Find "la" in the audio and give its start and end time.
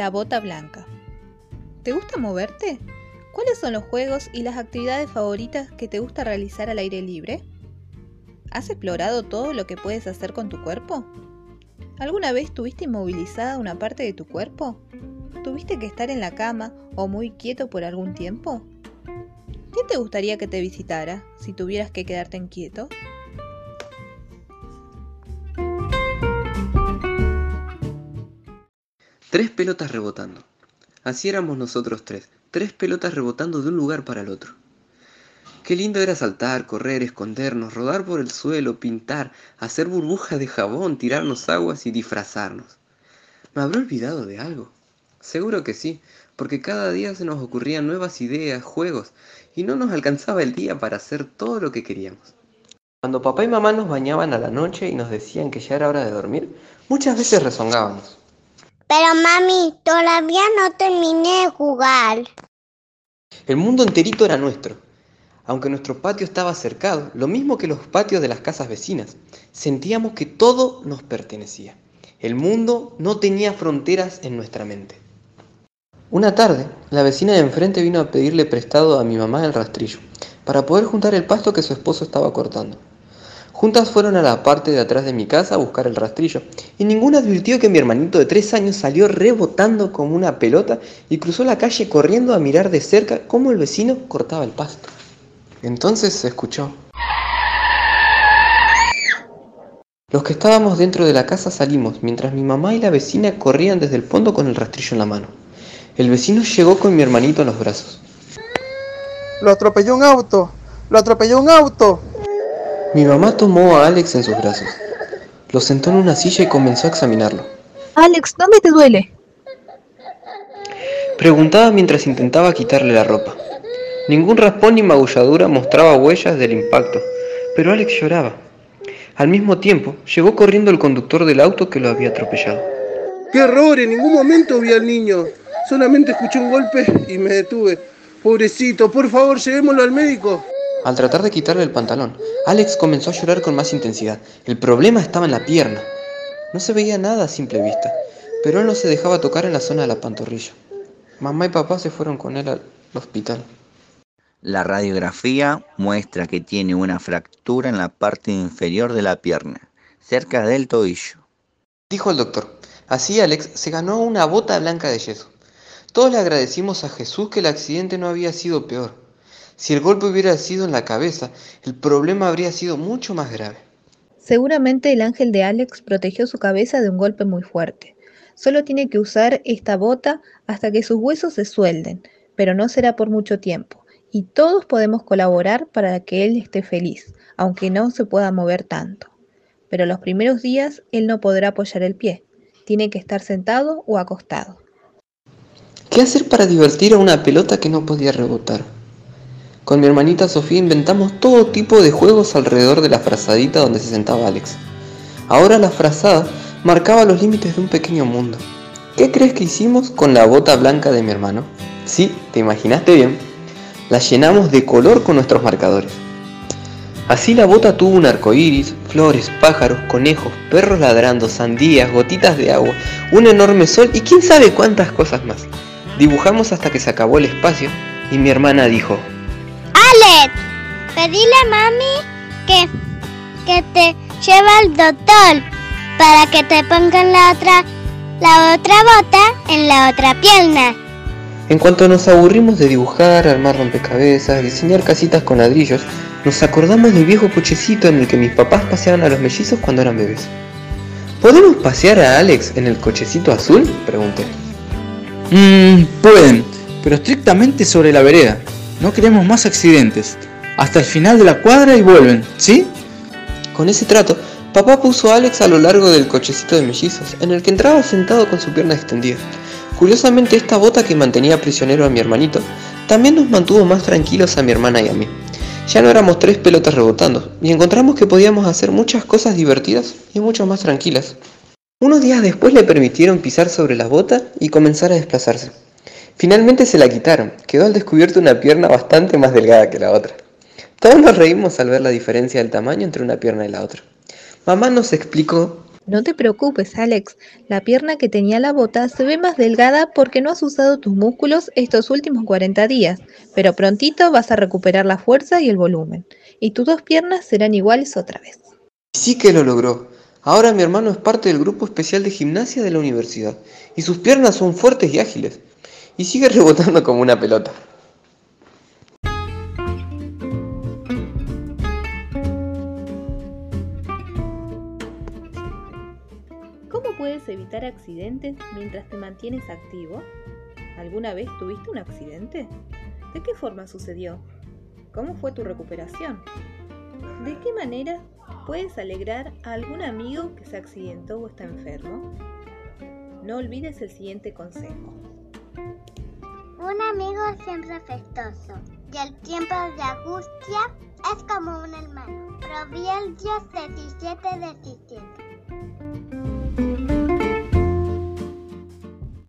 0.00-0.08, 16.20-16.34, 54.38-54.50, 76.90-77.04, 84.22-84.42, 91.44-91.58, 101.12-101.26, 102.80-102.90, 104.98-105.06, 122.92-123.04, 145.32-145.44, 149.52-149.60, 149.88-150.00, 154.40-154.64, 157.76-157.90, 159.02-159.16, 170.72-170.86, 202.88-202.98, 205.58-205.70, 210.12-210.26, 213.90-214.00, 217.34-217.46, 237.12-237.32, 238.20-238.54, 239.66-239.90, 257.92-258.02, 261.24-261.42, 283.76-283.88, 286.76-286.86, 289.78-289.90, 291.80-291.88, 293.48-293.62, 297.48-297.62, 298.38-298.52, 304.84-304.98, 312.72-312.78